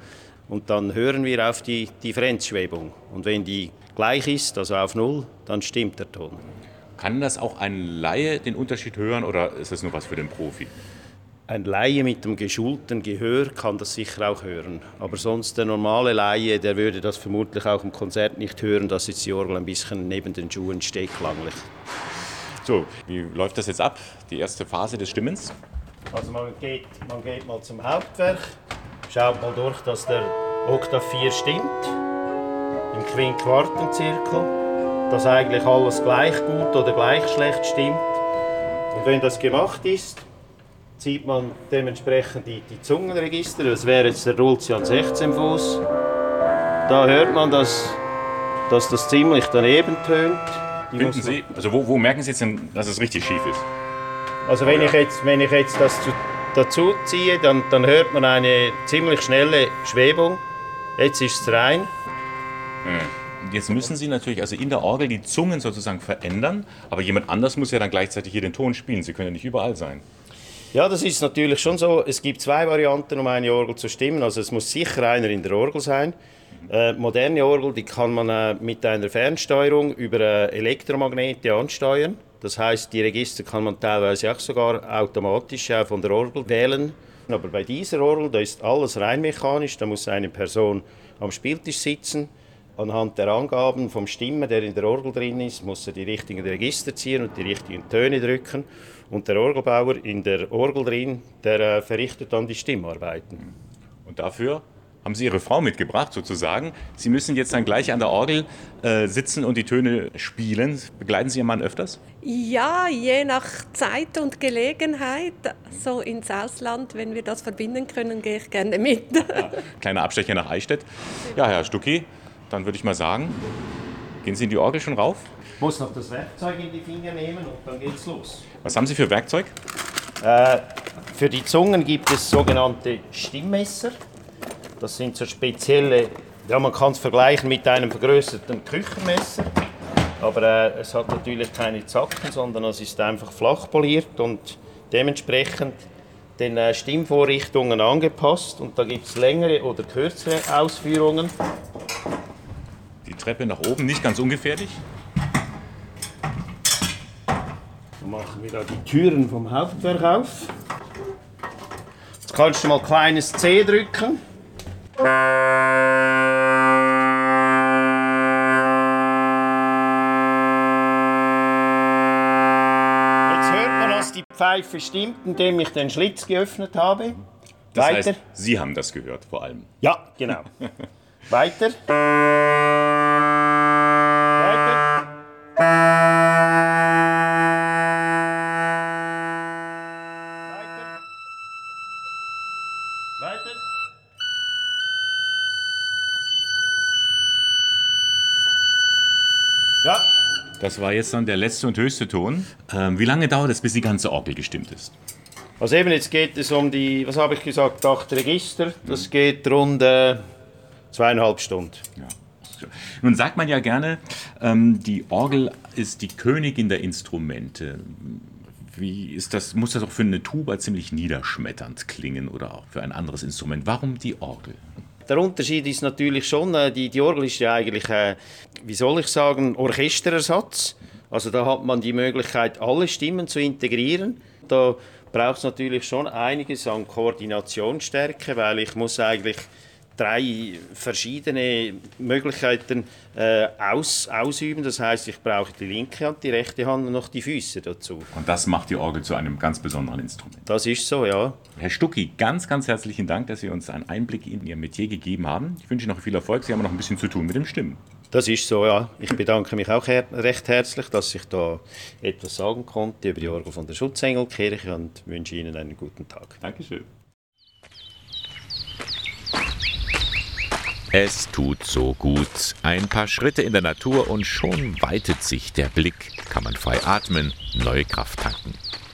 und 0.52 0.70
dann 0.70 0.94
hören 0.94 1.24
wir 1.24 1.50
auf 1.50 1.62
die 1.62 1.88
Differenzschwebung 2.04 2.92
und 3.14 3.24
wenn 3.24 3.46
die 3.46 3.72
gleich 3.96 4.28
ist, 4.28 4.58
also 4.58 4.76
auf 4.76 4.96
Null, 4.96 5.26
dann 5.46 5.62
stimmt 5.62 5.98
der 5.98 6.12
Ton. 6.12 6.38
Kann 6.98 7.22
das 7.22 7.38
auch 7.38 7.60
ein 7.62 8.02
Laie 8.02 8.38
den 8.40 8.56
Unterschied 8.56 8.98
hören 8.98 9.24
oder 9.24 9.54
ist 9.54 9.72
das 9.72 9.82
nur 9.82 9.94
was 9.94 10.06
für 10.06 10.18
den 10.18 10.28
Profi? 10.28 10.68
Ein 11.48 11.64
Laie 11.64 12.04
mit 12.04 12.26
dem 12.26 12.36
geschulten 12.36 13.02
Gehör 13.02 13.48
kann 13.48 13.78
das 13.78 13.94
sicher 13.94 14.30
auch 14.30 14.44
hören. 14.44 14.82
Aber 15.00 15.18
sonst 15.18 15.58
der 15.58 15.66
normale 15.66 16.14
Laie, 16.14 16.60
der 16.60 16.76
würde 16.76 17.00
das 17.00 17.18
vermutlich 17.18 17.66
auch 17.66 17.84
im 17.84 17.92
Konzert 17.92 18.38
nicht 18.38 18.62
hören, 18.62 18.88
dass 18.90 19.08
jetzt 19.08 19.26
die 19.26 19.34
Orgel 19.34 19.56
ein 19.58 19.66
bisschen 19.66 20.08
neben 20.08 20.34
den 20.34 20.52
Schuhen 20.52 20.82
steht 20.82 21.14
klanglich. 21.18 21.56
So, 22.66 22.86
wie 23.08 23.20
läuft 23.20 23.58
das 23.58 23.68
jetzt 23.68 23.82
ab? 23.82 23.98
Die 24.30 24.40
erste 24.40 24.66
Phase 24.66 24.98
des 24.98 25.10
Stimmens? 25.10 25.52
Also 26.12 26.32
man 26.32 26.54
geht, 26.60 26.88
man 27.08 27.24
geht 27.24 27.48
mal 27.48 27.62
zum 27.62 27.82
Hauptwerk, 27.82 28.40
schaut 29.14 29.42
mal 29.42 29.54
durch, 29.56 29.80
dass 29.82 30.06
der 30.06 30.24
Oktav 30.68 31.04
4 31.12 31.32
stimmt, 31.32 31.62
im 32.96 33.06
Quint-Quartenzirkel 33.14 34.62
dass 35.12 35.26
eigentlich 35.26 35.66
alles 35.66 36.02
gleich 36.02 36.34
gut 36.46 36.74
oder 36.74 36.94
gleich 36.94 37.28
schlecht 37.30 37.66
stimmt. 37.66 38.00
Und 38.96 39.06
wenn 39.06 39.20
das 39.20 39.38
gemacht 39.38 39.86
ist, 39.86 40.18
zieht 40.98 41.26
man 41.28 41.52
dementsprechend 41.70 42.48
die, 42.48 42.62
die 42.70 42.82
Zungenregister. 42.82 43.66
Das 43.66 43.86
wäre 43.86 44.08
jetzt 44.08 44.26
der 44.26 44.38
Rulzian 44.38 44.86
16 44.86 45.34
Fuß. 45.34 45.82
Da 45.84 47.06
hört 47.08 47.34
man, 47.34 47.52
dass, 47.52 47.90
dass 48.70 48.88
das 48.88 49.10
ziemlich 49.10 49.46
daneben 49.48 49.98
tönt. 50.06 50.40
Die 50.94 50.98
Finden 50.98 51.22
Sie, 51.22 51.44
also 51.56 51.74
wo, 51.74 51.86
wo, 51.88 51.98
merken 51.98 52.22
Sie 52.22 52.32
jetzt 52.32 52.42
denn, 52.42 52.70
dass 52.74 52.88
es 52.88 53.00
richtig 53.02 53.26
schief 53.26 53.46
ist? 53.46 53.60
Also 54.48 54.66
wenn 54.66 54.82
ich 54.82 54.92
jetzt, 54.92 55.26
wenn 55.26 55.42
ich 55.42 55.52
jetzt 55.52 55.80
das 55.80 56.00
dazu 56.56 56.94
ziehe, 57.06 57.40
dann, 57.40 57.64
dann 57.72 57.86
hört 57.86 58.14
man 58.14 58.26
eine 58.26 58.72
ziemlich 58.86 59.22
schnelle 59.22 59.68
Schwebung. 59.86 60.38
Jetzt 60.98 61.22
ist 61.22 61.42
es 61.42 61.52
rein. 61.52 61.82
Hm. 62.84 63.54
Jetzt 63.54 63.70
müssen 63.70 63.96
Sie 63.96 64.08
natürlich 64.08 64.42
also 64.42 64.56
in 64.56 64.70
der 64.70 64.84
Orgel 64.84 65.08
die 65.08 65.22
Zungen 65.22 65.60
sozusagen 65.60 66.00
verändern, 66.00 66.66
aber 66.90 67.02
jemand 67.02 67.30
anders 67.30 67.58
muss 67.58 67.72
ja 67.72 67.80
dann 67.80 67.90
gleichzeitig 67.90 68.32
hier 68.32 68.42
den 68.42 68.54
Ton 68.54 68.74
spielen. 68.74 69.04
Sie 69.04 69.14
können 69.14 69.30
ja 69.30 69.34
nicht 69.34 69.46
überall 69.46 69.76
sein. 69.76 70.02
Ja, 70.74 70.88
das 70.88 71.04
ist 71.04 71.22
natürlich 71.22 71.60
schon 71.60 71.78
so. 71.78 72.04
Es 72.06 72.22
gibt 72.22 72.40
zwei 72.40 72.66
Varianten, 72.66 73.20
um 73.20 73.28
eine 73.28 73.52
Orgel 73.52 73.76
zu 73.76 73.90
stimmen. 73.90 74.24
Also 74.24 74.40
es 74.40 74.52
muss 74.52 74.72
sicher 74.72 75.10
einer 75.10 75.30
in 75.30 75.44
der 75.44 75.52
Orgel 75.52 75.82
sein. 75.82 76.14
Äh, 76.70 76.94
moderne 76.94 77.44
Orgel, 77.46 77.74
die 77.74 77.84
kann 77.84 78.14
man 78.14 78.30
äh, 78.30 78.54
mit 78.54 78.86
einer 78.86 79.10
Fernsteuerung 79.10 79.94
über 79.96 80.20
äh, 80.20 80.58
Elektromagnete 80.58 81.54
ansteuern. 81.54 82.18
Das 82.42 82.58
heißt, 82.58 82.92
die 82.92 83.02
Register 83.02 83.44
kann 83.44 83.64
man 83.64 83.80
teilweise 83.80 84.32
auch 84.32 84.40
sogar 84.40 85.02
automatisch 85.02 85.70
äh, 85.70 85.86
von 85.86 86.02
der 86.02 86.12
Orgel 86.12 86.48
wählen. 86.50 86.94
Aber 87.30 87.48
bei 87.48 87.64
dieser 87.64 88.02
Orgel, 88.02 88.30
da 88.30 88.40
ist 88.40 88.64
alles 88.64 89.00
rein 89.00 89.22
mechanisch. 89.22 89.78
Da 89.78 89.86
muss 89.86 90.08
eine 90.08 90.28
Person 90.28 90.84
am 91.20 91.32
Spieltisch 91.32 91.78
sitzen 91.78 92.28
Anhand 92.78 93.18
der 93.18 93.28
Angaben 93.28 93.90
vom 93.90 94.08
Stimmen, 94.08 94.48
der 94.48 94.64
in 94.64 94.74
der 94.74 94.86
Orgel 94.86 95.12
drin 95.12 95.40
ist, 95.42 95.64
muss 95.64 95.86
er 95.86 95.94
die 95.94 96.04
richtigen 96.04 96.42
Register 96.42 96.96
ziehen 96.96 97.22
und 97.24 97.36
die 97.36 97.42
richtigen 97.42 97.88
Töne 97.90 98.20
drücken. 98.20 98.64
Und 99.10 99.28
der 99.28 99.40
Orgelbauer 99.40 100.04
in 100.04 100.24
der 100.24 100.52
Orgel 100.52 100.86
drin, 100.86 101.22
der 101.44 101.60
äh, 101.60 101.82
verrichtet 101.82 102.32
dann 102.32 102.48
die 102.48 102.56
Stimmarbeiten. 102.56 103.54
Und 104.06 104.20
dafür 104.20 104.62
haben 105.04 105.16
Sie 105.16 105.26
Ihre 105.26 105.40
Frau 105.40 105.62
mitgebracht, 105.62 106.14
sozusagen. 106.14 106.74
Sie 106.96 107.10
müssen 107.10 107.36
jetzt 107.36 107.54
dann 107.54 107.66
gleich 107.66 107.92
an 107.92 108.00
der 108.00 108.10
Orgel 108.10 108.46
äh, 108.84 109.08
sitzen 109.08 109.44
und 109.46 109.58
die 109.58 109.64
Töne 109.64 110.12
spielen. 110.16 110.80
Begleiten 111.00 111.30
Sie 111.30 111.40
Ihren 111.40 111.48
Mann 111.48 111.62
öfters? 111.62 112.00
Ja, 112.22 112.88
je 112.88 113.26
nach 113.26 113.46
Zeit 113.74 114.20
und 114.20 114.40
Gelegenheit. 114.40 115.34
So 115.84 116.02
ins 116.02 116.30
Ausland, 116.30 116.94
wenn 116.94 117.16
wir 117.16 117.24
das 117.24 117.42
verbinden 117.42 117.88
können, 117.88 118.22
gehe 118.22 118.38
ich 118.38 118.50
gerne 118.50 118.78
mit. 118.78 119.16
Ja, 119.16 119.50
kleiner 119.80 120.04
Abstecher 120.04 120.36
nach 120.36 120.50
Eichstätt. 120.50 120.86
Ja, 121.36 121.48
Herr 121.48 121.64
Stucki, 121.64 122.06
dann 122.50 122.66
würde 122.66 122.76
ich 122.76 122.84
mal 122.84 122.94
sagen, 122.94 123.34
gehen 124.24 124.36
Sie 124.36 124.44
in 124.44 124.50
die 124.52 124.58
Orgel 124.58 124.80
schon 124.80 124.94
rauf? 124.94 125.18
Ich 125.56 125.62
muss 125.62 125.80
noch 125.80 125.94
das 125.94 126.12
Werkzeug 126.12 126.56
in 126.60 126.72
die 126.72 126.82
Finger 126.82 127.14
nehmen 127.14 127.40
und 127.40 127.58
dann 127.66 127.80
geht's 127.80 128.06
los. 128.06 128.44
Was 128.62 128.76
haben 128.76 128.86
Sie 128.86 128.94
für 128.94 129.10
Werkzeug? 129.10 129.46
Äh, 130.24 130.60
für 131.16 131.30
die 131.30 131.44
Zungen 131.44 131.84
gibt 131.84 132.12
es 132.12 132.30
sogenannte 132.30 133.00
Stimmmesser. 133.12 133.92
Das 134.82 134.98
sind 134.98 135.16
so 135.16 135.28
spezielle, 135.28 136.10
ja, 136.48 136.58
man 136.58 136.72
kann 136.72 136.94
es 136.94 136.98
vergleichen 136.98 137.48
mit 137.48 137.68
einem 137.68 137.92
vergrößerten 137.92 138.66
Küchenmesser. 138.66 139.46
Aber 140.20 140.42
äh, 140.42 140.80
es 140.80 140.96
hat 140.96 141.08
natürlich 141.08 141.54
keine 141.54 141.86
Zacken, 141.86 142.32
sondern 142.32 142.64
es 142.64 142.82
ist 142.82 143.00
einfach 143.00 143.32
flach 143.32 143.70
poliert 143.70 144.20
und 144.20 144.58
dementsprechend 144.92 145.76
den 146.40 146.58
äh, 146.58 146.74
Stimmvorrichtungen 146.74 147.80
angepasst. 147.80 148.60
Und 148.60 148.78
da 148.80 148.84
gibt 148.84 149.06
es 149.06 149.16
längere 149.18 149.62
oder 149.64 149.84
kürzere 149.84 150.40
Ausführungen. 150.52 151.30
Treppe 153.22 153.46
nach 153.46 153.60
oben, 153.60 153.86
nicht 153.86 154.02
ganz 154.02 154.18
ungefährlich. 154.18 154.70
Dann 157.28 158.10
machen 158.10 158.42
wir 158.42 158.50
da 158.50 158.64
die 158.64 158.90
Türen 158.90 159.30
vom 159.30 159.52
Hauptwerk 159.52 160.02
auf. 160.02 160.48
Jetzt 162.20 162.34
kannst 162.34 162.64
du 162.64 162.68
mal 162.68 162.80
kleines 162.82 163.32
C 163.32 163.64
drücken. 163.64 164.31
Pfeife 174.42 174.80
stimmt, 174.80 175.18
indem 175.24 175.60
ich 175.60 175.70
den 175.70 175.90
Schlitz 175.92 176.26
geöffnet 176.26 176.76
habe. 176.76 177.14
Das 177.76 177.86
Weiter. 177.86 178.10
heißt, 178.10 178.20
Sie 178.34 178.60
haben 178.60 178.74
das 178.74 178.92
gehört 178.92 179.24
vor 179.26 179.44
allem. 179.44 179.66
Ja, 179.82 180.08
genau. 180.18 180.42
Weiter. 181.30 181.70
Das 200.62 200.80
war 200.80 200.94
jetzt 200.94 201.12
dann 201.16 201.26
der 201.26 201.38
letzte 201.38 201.68
und 201.68 201.76
höchste 201.76 202.08
Ton. 202.08 202.46
Ähm, 202.72 203.00
wie 203.00 203.06
lange 203.06 203.28
dauert 203.28 203.50
es, 203.50 203.62
bis 203.62 203.74
die 203.74 203.82
ganze 203.82 204.12
Orgel 204.12 204.36
gestimmt 204.36 204.72
ist? 204.72 204.94
Also 205.60 205.76
eben, 205.76 205.90
jetzt 205.90 206.12
geht 206.12 206.38
es 206.38 206.52
um 206.52 206.70
die, 206.70 207.06
was 207.08 207.18
habe 207.18 207.34
ich 207.34 207.44
gesagt, 207.44 207.84
acht 207.84 208.14
Register. 208.14 208.72
Das 208.86 209.08
mhm. 209.08 209.12
geht 209.12 209.48
rund 209.48 209.82
äh, 209.82 210.18
zweieinhalb 210.92 211.40
Stunden. 211.40 211.72
Ja. 211.98 212.08
Nun 213.02 213.16
sagt 213.16 213.38
man 213.38 213.48
ja 213.48 213.60
gerne, 213.60 213.98
ähm, 214.40 214.84
die 214.84 215.04
Orgel 215.10 215.50
ist 215.76 216.04
die 216.04 216.10
Königin 216.10 216.70
der 216.70 216.82
Instrumente. 216.82 217.80
Wie 218.76 219.14
ist 219.14 219.34
das, 219.34 219.56
muss 219.56 219.72
das 219.72 219.82
auch 219.82 219.90
für 219.90 220.04
eine 220.04 220.22
Tuba 220.22 220.60
ziemlich 220.60 220.92
niederschmetternd 220.92 221.88
klingen 221.88 222.28
oder 222.28 222.54
auch 222.54 222.68
für 222.70 222.84
ein 222.84 222.92
anderes 222.92 223.24
Instrument? 223.24 223.66
Warum 223.66 223.98
die 223.98 224.22
Orgel? 224.22 224.54
Der 225.10 225.18
Unterschied 225.18 225.68
ist 225.68 225.82
natürlich 225.82 226.28
schon, 226.28 226.54
äh, 226.56 226.72
die, 226.72 226.90
die 226.90 227.02
Orgel 227.02 227.26
ist 227.26 227.40
ja 227.40 227.54
eigentlich, 227.54 227.88
äh, 227.90 228.16
wie 228.64 228.74
soll 228.74 229.00
ich 229.00 229.08
sagen, 229.08 229.56
Orchesterersatz. 229.56 230.76
Also 231.10 231.30
da 231.30 231.46
hat 231.46 231.66
man 231.66 231.82
die 231.82 231.94
Möglichkeit, 231.94 232.62
alle 232.62 232.88
Stimmen 232.88 233.28
zu 233.28 233.40
integrieren. 233.40 234.22
Da 234.48 234.76
braucht 235.12 235.40
es 235.40 235.44
natürlich 235.44 235.86
schon 235.86 236.08
einiges 236.08 236.68
an 236.68 236.88
Koordinationsstärke, 236.88 238.36
weil 238.36 238.60
ich 238.60 238.76
muss 238.76 239.00
eigentlich 239.00 239.38
drei 240.02 240.60
verschiedene 240.74 241.74
Möglichkeiten 242.00 242.86
äh, 243.16 243.48
aus, 243.60 244.08
ausüben. 244.08 244.64
Das 244.64 244.80
heißt, 244.80 245.08
ich 245.08 245.22
brauche 245.22 245.54
die 245.60 245.66
linke 245.66 246.08
Hand, 246.08 246.24
die 246.24 246.32
rechte 246.32 246.66
Hand 246.66 246.88
und 246.88 246.94
noch 246.94 247.08
die 247.08 247.22
Füße 247.22 247.62
dazu. 247.62 248.00
Und 248.16 248.28
das 248.28 248.48
macht 248.48 248.72
die 248.72 248.76
Orgel 248.76 249.04
zu 249.04 249.14
einem 249.14 249.38
ganz 249.38 249.60
besonderen 249.60 250.00
Instrument. 250.00 250.40
Das 250.46 250.66
ist 250.66 250.88
so, 250.88 251.06
ja. 251.06 251.34
Herr 251.58 251.70
Stucki, 251.70 252.12
ganz, 252.18 252.48
ganz 252.48 252.68
herzlichen 252.68 253.06
Dank, 253.06 253.28
dass 253.28 253.42
Sie 253.42 253.50
uns 253.50 253.70
einen 253.70 253.88
Einblick 253.90 254.26
in 254.26 254.46
Ihr 254.46 254.56
Metier 254.56 254.88
gegeben 254.88 255.28
haben. 255.28 255.58
Ich 255.62 255.70
wünsche 255.70 255.86
Ihnen 255.86 255.96
noch 255.96 256.04
viel 256.04 256.16
Erfolg. 256.16 256.44
Sie 256.44 256.54
haben 256.54 256.64
noch 256.64 256.72
ein 256.72 256.78
bisschen 256.78 256.98
zu 256.98 257.08
tun 257.08 257.28
mit 257.28 257.36
dem 257.36 257.46
Stimmen. 257.46 257.78
Das 258.10 258.28
ist 258.28 258.48
so, 258.48 258.66
ja. 258.66 258.90
Ich 259.00 259.16
bedanke 259.16 259.56
mich 259.56 259.70
auch 259.70 259.88
her 259.88 260.06
recht 260.12 260.48
herzlich, 260.48 260.90
dass 260.90 261.14
ich 261.14 261.26
da 261.26 261.60
etwas 262.02 262.36
sagen 262.36 262.66
konnte 262.66 263.10
über 263.10 263.22
die 263.22 263.30
Orgel 263.30 263.54
von 263.54 263.68
der 263.68 263.76
Schutzengelkirche 263.76 264.74
und 264.74 265.04
wünsche 265.06 265.36
Ihnen 265.36 265.56
einen 265.56 265.78
guten 265.78 266.08
Tag. 266.08 266.38
Dankeschön. 266.42 267.01
Es 270.94 271.30
tut 271.32 271.64
so 271.64 271.94
gut. 271.94 272.54
Ein 272.64 272.90
paar 272.90 273.08
Schritte 273.08 273.42
in 273.42 273.54
der 273.54 273.62
Natur 273.62 274.10
und 274.10 274.26
schon 274.26 274.82
weitet 274.82 275.24
sich 275.24 275.54
der 275.54 275.70
Blick, 275.70 276.12
kann 276.30 276.44
man 276.44 276.56
frei 276.56 276.84
atmen, 276.84 277.34
neue 277.56 277.86
Kraft 277.86 278.20
tanken. 278.20 278.54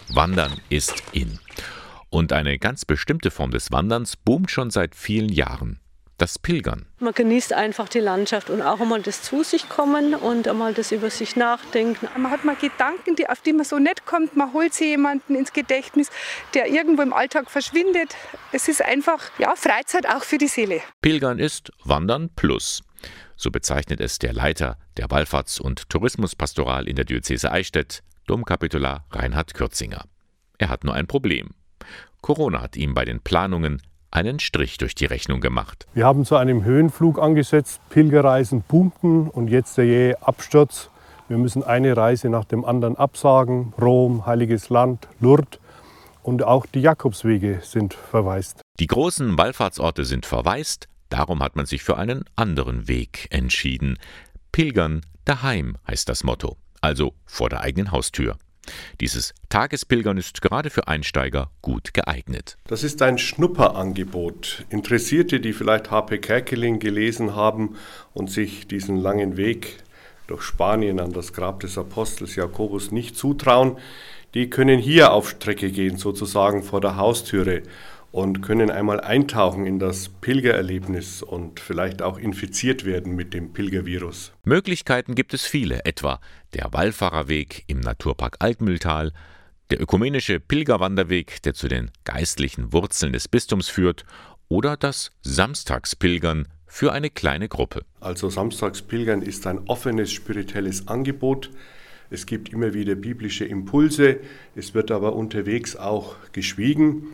Wandern 0.10 0.62
ist 0.70 1.01
in. 1.12 1.39
Und 2.12 2.34
eine 2.34 2.60
ganz 2.60 2.86
bestimmte 2.86 3.32
Form 3.32 3.50
des 3.50 3.72
Wanderns 3.72 4.16
boomt 4.16 4.51
schon 4.51 4.70
seit 4.70 4.94
vielen 4.94 5.30
Jahren 5.30 5.80
das 6.17 6.39
Pilgern. 6.39 6.86
Man 7.00 7.13
genießt 7.13 7.53
einfach 7.53 7.88
die 7.89 8.00
Landschaft 8.00 8.50
und 8.50 8.62
auch 8.62 8.79
einmal 8.79 9.01
das 9.01 9.21
zu 9.21 9.43
sich 9.43 9.69
kommen 9.69 10.15
und 10.15 10.47
einmal 10.47 10.74
das 10.74 10.91
über 10.91 11.09
sich 11.09 11.36
nachdenken. 11.36 12.07
Man 12.19 12.31
hat 12.31 12.43
mal 12.43 12.55
Gedanken, 12.55 13.15
die, 13.15 13.29
auf 13.29 13.41
die 13.41 13.53
man 13.53 13.65
so 13.65 13.77
nicht 13.77 14.05
kommt. 14.05 14.36
Man 14.36 14.53
holt 14.53 14.74
sich 14.74 14.88
jemanden 14.88 15.36
ins 15.36 15.53
Gedächtnis, 15.53 16.09
der 16.53 16.67
irgendwo 16.67 17.03
im 17.03 17.13
Alltag 17.13 17.51
verschwindet. 17.51 18.15
Es 18.51 18.67
ist 18.67 18.81
einfach 18.81 19.19
ja, 19.38 19.55
Freizeit 19.55 20.07
auch 20.07 20.24
für 20.24 20.38
die 20.38 20.47
Seele. 20.47 20.81
Pilgern 21.01 21.39
ist 21.39 21.71
Wandern 21.83 22.29
plus. 22.36 22.81
So 23.36 23.51
bezeichnet 23.51 24.01
es 24.01 24.17
der 24.17 24.33
Leiter 24.33 24.77
der 24.97 25.07
Wallfahrts- 25.07 25.62
und 25.62 25.89
Tourismuspastoral 25.89 26.88
in 26.88 26.95
der 26.95 27.05
Diözese 27.05 27.51
Eichstätt, 27.51 28.01
Domkapitular 28.25 29.05
Reinhard 29.12 29.53
Kürzinger. 29.53 30.05
Er 30.57 30.69
hat 30.69 30.83
nur 30.83 30.95
ein 30.95 31.05
Problem. 31.05 31.51
Corona 32.21 32.62
hat 32.62 32.75
ihm 32.75 32.95
bei 32.95 33.05
den 33.05 33.21
Planungen 33.21 33.81
einen 34.11 34.39
Strich 34.39 34.77
durch 34.77 34.95
die 34.95 35.05
Rechnung 35.05 35.41
gemacht. 35.41 35.85
Wir 35.93 36.05
haben 36.05 36.25
zu 36.25 36.35
einem 36.35 36.63
Höhenflug 36.63 37.19
angesetzt, 37.19 37.81
Pilgerreisen 37.89 38.63
pumpen 38.63 39.29
und 39.29 39.49
jetzt 39.49 39.77
der 39.77 39.85
jähe 39.85 40.21
Absturz. 40.21 40.89
Wir 41.27 41.37
müssen 41.37 41.63
eine 41.63 41.95
Reise 41.97 42.29
nach 42.29 42.45
dem 42.45 42.63
anderen 42.63 42.95
absagen. 42.95 43.73
Rom, 43.79 44.25
Heiliges 44.25 44.69
Land, 44.69 45.07
Lourdes 45.19 45.59
und 46.23 46.43
auch 46.43 46.65
die 46.65 46.81
Jakobswege 46.81 47.59
sind 47.63 47.93
verwaist. 47.93 48.61
Die 48.79 48.87
großen 48.87 49.37
Wallfahrtsorte 49.37 50.05
sind 50.05 50.25
verwaist, 50.25 50.87
darum 51.09 51.41
hat 51.41 51.55
man 51.55 51.65
sich 51.65 51.83
für 51.83 51.97
einen 51.97 52.25
anderen 52.35 52.87
Weg 52.87 53.27
entschieden. 53.31 53.97
Pilgern 54.51 55.01
daheim 55.25 55.77
heißt 55.87 56.09
das 56.09 56.23
Motto, 56.23 56.57
also 56.81 57.13
vor 57.25 57.49
der 57.49 57.61
eigenen 57.61 57.91
Haustür. 57.91 58.37
Dieses 59.01 59.33
Tagespilgern 59.50 60.17
ist 60.17 60.41
gerade 60.41 60.69
für 60.69 60.88
Einsteiger 60.88 61.50
gut 61.62 61.93
geeignet. 61.93 62.57
Das 62.67 62.83
ist 62.83 63.01
ein 63.01 63.17
Schnupperangebot. 63.17 64.65
Interessierte, 64.69 65.39
die 65.39 65.53
vielleicht 65.53 65.91
H.P. 65.91 66.19
Kerkeling 66.19 66.79
gelesen 66.79 67.36
haben 67.36 67.75
und 68.13 68.29
sich 68.29 68.67
diesen 68.67 68.97
langen 68.97 69.38
Weg 69.38 69.83
durch 70.27 70.43
Spanien 70.43 71.00
an 71.00 71.13
das 71.13 71.33
Grab 71.33 71.62
des 71.62 71.77
Apostels 71.77 72.36
Jakobus 72.36 72.91
nicht 72.91 73.15
zutrauen, 73.15 73.77
die 74.33 74.50
können 74.50 74.77
hier 74.77 75.13
auf 75.13 75.29
Strecke 75.29 75.71
gehen, 75.71 75.97
sozusagen 75.97 76.62
vor 76.62 76.81
der 76.81 76.97
Haustüre 76.97 77.63
und 78.11 78.41
können 78.41 78.71
einmal 78.71 79.01
eintauchen 79.01 79.65
in 79.65 79.79
das 79.79 80.09
Pilgererlebnis 80.09 81.21
und 81.21 81.59
vielleicht 81.59 82.01
auch 82.01 82.17
infiziert 82.17 82.85
werden 82.85 83.15
mit 83.15 83.33
dem 83.33 83.53
Pilgervirus. 83.53 84.33
Möglichkeiten 84.43 85.15
gibt 85.15 85.33
es 85.33 85.45
viele, 85.45 85.85
etwa 85.85 86.19
der 86.53 86.71
Wallfahrerweg 86.71 87.63
im 87.67 87.79
Naturpark 87.79 88.37
Altmühltal, 88.39 89.11
der 89.69 89.81
ökumenische 89.81 90.39
Pilgerwanderweg, 90.39 91.41
der 91.43 91.53
zu 91.53 91.67
den 91.67 91.91
geistlichen 92.05 92.71
Wurzeln 92.71 93.13
des 93.13 93.27
Bistums 93.27 93.67
führt, 93.67 94.05
oder 94.49 94.77
das 94.77 95.11
Samstagspilgern 95.23 96.47
für 96.65 96.93
eine 96.93 97.09
kleine 97.09 97.49
Gruppe. 97.49 97.81
Also 97.99 98.29
Samstagspilgern 98.29 99.21
ist 99.21 99.45
ein 99.47 99.67
offenes 99.67 100.11
spirituelles 100.11 100.87
Angebot. 100.87 101.49
Es 102.09 102.25
gibt 102.25 102.49
immer 102.49 102.73
wieder 102.73 102.95
biblische 102.95 103.43
Impulse, 103.43 104.19
es 104.55 104.73
wird 104.73 104.91
aber 104.91 105.13
unterwegs 105.13 105.75
auch 105.75 106.15
geschwiegen. 106.31 107.07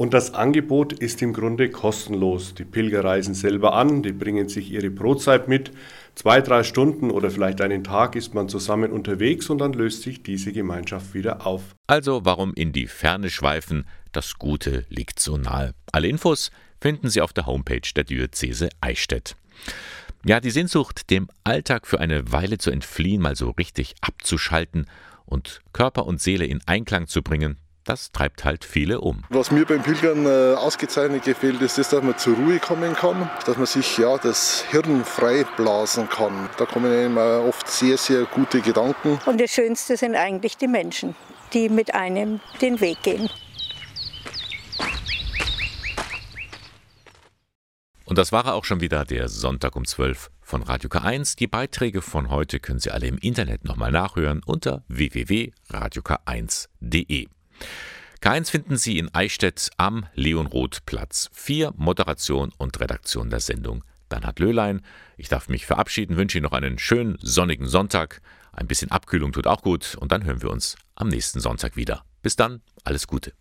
Und 0.00 0.14
das 0.14 0.32
Angebot 0.32 0.94
ist 0.94 1.20
im 1.20 1.34
Grunde 1.34 1.68
kostenlos. 1.68 2.54
Die 2.54 2.64
Pilger 2.64 3.04
reisen 3.04 3.34
selber 3.34 3.74
an, 3.74 4.02
die 4.02 4.12
bringen 4.12 4.48
sich 4.48 4.70
ihre 4.70 4.88
Brotzeit 4.88 5.46
mit. 5.46 5.72
Zwei, 6.14 6.40
drei 6.40 6.62
Stunden 6.62 7.10
oder 7.10 7.30
vielleicht 7.30 7.60
einen 7.60 7.84
Tag 7.84 8.16
ist 8.16 8.32
man 8.32 8.48
zusammen 8.48 8.92
unterwegs 8.92 9.50
und 9.50 9.58
dann 9.58 9.74
löst 9.74 10.00
sich 10.00 10.22
diese 10.22 10.54
Gemeinschaft 10.54 11.12
wieder 11.12 11.46
auf. 11.46 11.74
Also 11.86 12.24
warum 12.24 12.54
in 12.54 12.72
die 12.72 12.86
Ferne 12.86 13.28
schweifen? 13.28 13.86
Das 14.10 14.38
Gute 14.38 14.86
liegt 14.88 15.20
so 15.20 15.36
nahe. 15.36 15.74
Alle 15.92 16.08
Infos 16.08 16.50
finden 16.80 17.10
Sie 17.10 17.20
auf 17.20 17.34
der 17.34 17.44
Homepage 17.44 17.82
der 17.94 18.04
Diözese 18.04 18.70
Eichstätt. 18.80 19.36
Ja, 20.24 20.40
die 20.40 20.50
Sehnsucht, 20.50 21.10
dem 21.10 21.28
Alltag 21.44 21.86
für 21.86 22.00
eine 22.00 22.32
Weile 22.32 22.56
zu 22.56 22.70
entfliehen, 22.70 23.20
mal 23.20 23.36
so 23.36 23.50
richtig 23.50 23.96
abzuschalten 24.00 24.86
und 25.26 25.60
Körper 25.74 26.06
und 26.06 26.22
Seele 26.22 26.46
in 26.46 26.62
Einklang 26.64 27.06
zu 27.06 27.20
bringen, 27.20 27.58
das 27.90 28.12
treibt 28.12 28.44
halt 28.44 28.64
viele 28.64 29.00
um. 29.00 29.24
Was 29.30 29.50
mir 29.50 29.66
beim 29.66 29.82
Pilgern 29.82 30.24
äh, 30.24 30.54
ausgezeichnet 30.54 31.24
gefällt, 31.24 31.60
ist, 31.60 31.76
das, 31.76 31.88
dass 31.88 32.04
man 32.04 32.16
zur 32.16 32.36
Ruhe 32.36 32.60
kommen 32.60 32.94
kann, 32.94 33.28
dass 33.46 33.56
man 33.56 33.66
sich 33.66 33.98
ja 33.98 34.16
das 34.16 34.64
Hirn 34.70 35.04
frei 35.04 35.44
blasen 35.56 36.08
kann. 36.08 36.48
Da 36.56 36.66
kommen 36.66 36.92
einem 36.92 37.18
oft 37.48 37.68
sehr, 37.68 37.98
sehr 37.98 38.26
gute 38.26 38.60
Gedanken. 38.60 39.18
Und 39.26 39.40
das 39.40 39.50
Schönste 39.50 39.96
sind 39.96 40.14
eigentlich 40.14 40.56
die 40.56 40.68
Menschen, 40.68 41.16
die 41.52 41.68
mit 41.68 41.92
einem 41.92 42.38
den 42.60 42.80
Weg 42.80 43.02
gehen. 43.02 43.28
Und 48.04 48.18
das 48.18 48.30
war 48.30 48.54
auch 48.54 48.64
schon 48.64 48.80
wieder 48.80 49.04
der 49.04 49.28
Sonntag 49.28 49.74
um 49.74 49.84
12 49.84 50.30
von 50.42 50.62
Radio 50.62 50.88
K1. 50.88 51.36
Die 51.36 51.48
Beiträge 51.48 52.02
von 52.02 52.30
heute 52.30 52.60
können 52.60 52.78
Sie 52.78 52.92
alle 52.92 53.08
im 53.08 53.18
Internet 53.18 53.64
nochmal 53.64 53.90
nachhören 53.90 54.42
unter 54.44 54.84
www.radiok1.de. 54.86 57.26
K1 58.22 58.50
finden 58.50 58.76
Sie 58.76 58.98
in 58.98 59.14
Eichstätt 59.14 59.70
am 59.78 60.06
Leonroth-Platz. 60.14 61.30
4 61.32 61.72
Moderation 61.76 62.52
und 62.58 62.78
Redaktion 62.78 63.30
der 63.30 63.40
Sendung 63.40 63.82
Bernhard 64.10 64.38
Löhlein. 64.40 64.82
Ich 65.16 65.28
darf 65.28 65.48
mich 65.48 65.64
verabschieden, 65.64 66.16
wünsche 66.16 66.36
Ihnen 66.36 66.44
noch 66.44 66.52
einen 66.52 66.78
schönen 66.78 67.16
sonnigen 67.22 67.66
Sonntag. 67.66 68.20
Ein 68.52 68.66
bisschen 68.66 68.90
Abkühlung 68.90 69.32
tut 69.32 69.46
auch 69.46 69.62
gut 69.62 69.96
und 69.98 70.12
dann 70.12 70.24
hören 70.24 70.42
wir 70.42 70.50
uns 70.50 70.76
am 70.96 71.08
nächsten 71.08 71.40
Sonntag 71.40 71.76
wieder. 71.76 72.04
Bis 72.22 72.36
dann, 72.36 72.60
alles 72.84 73.06
Gute. 73.06 73.32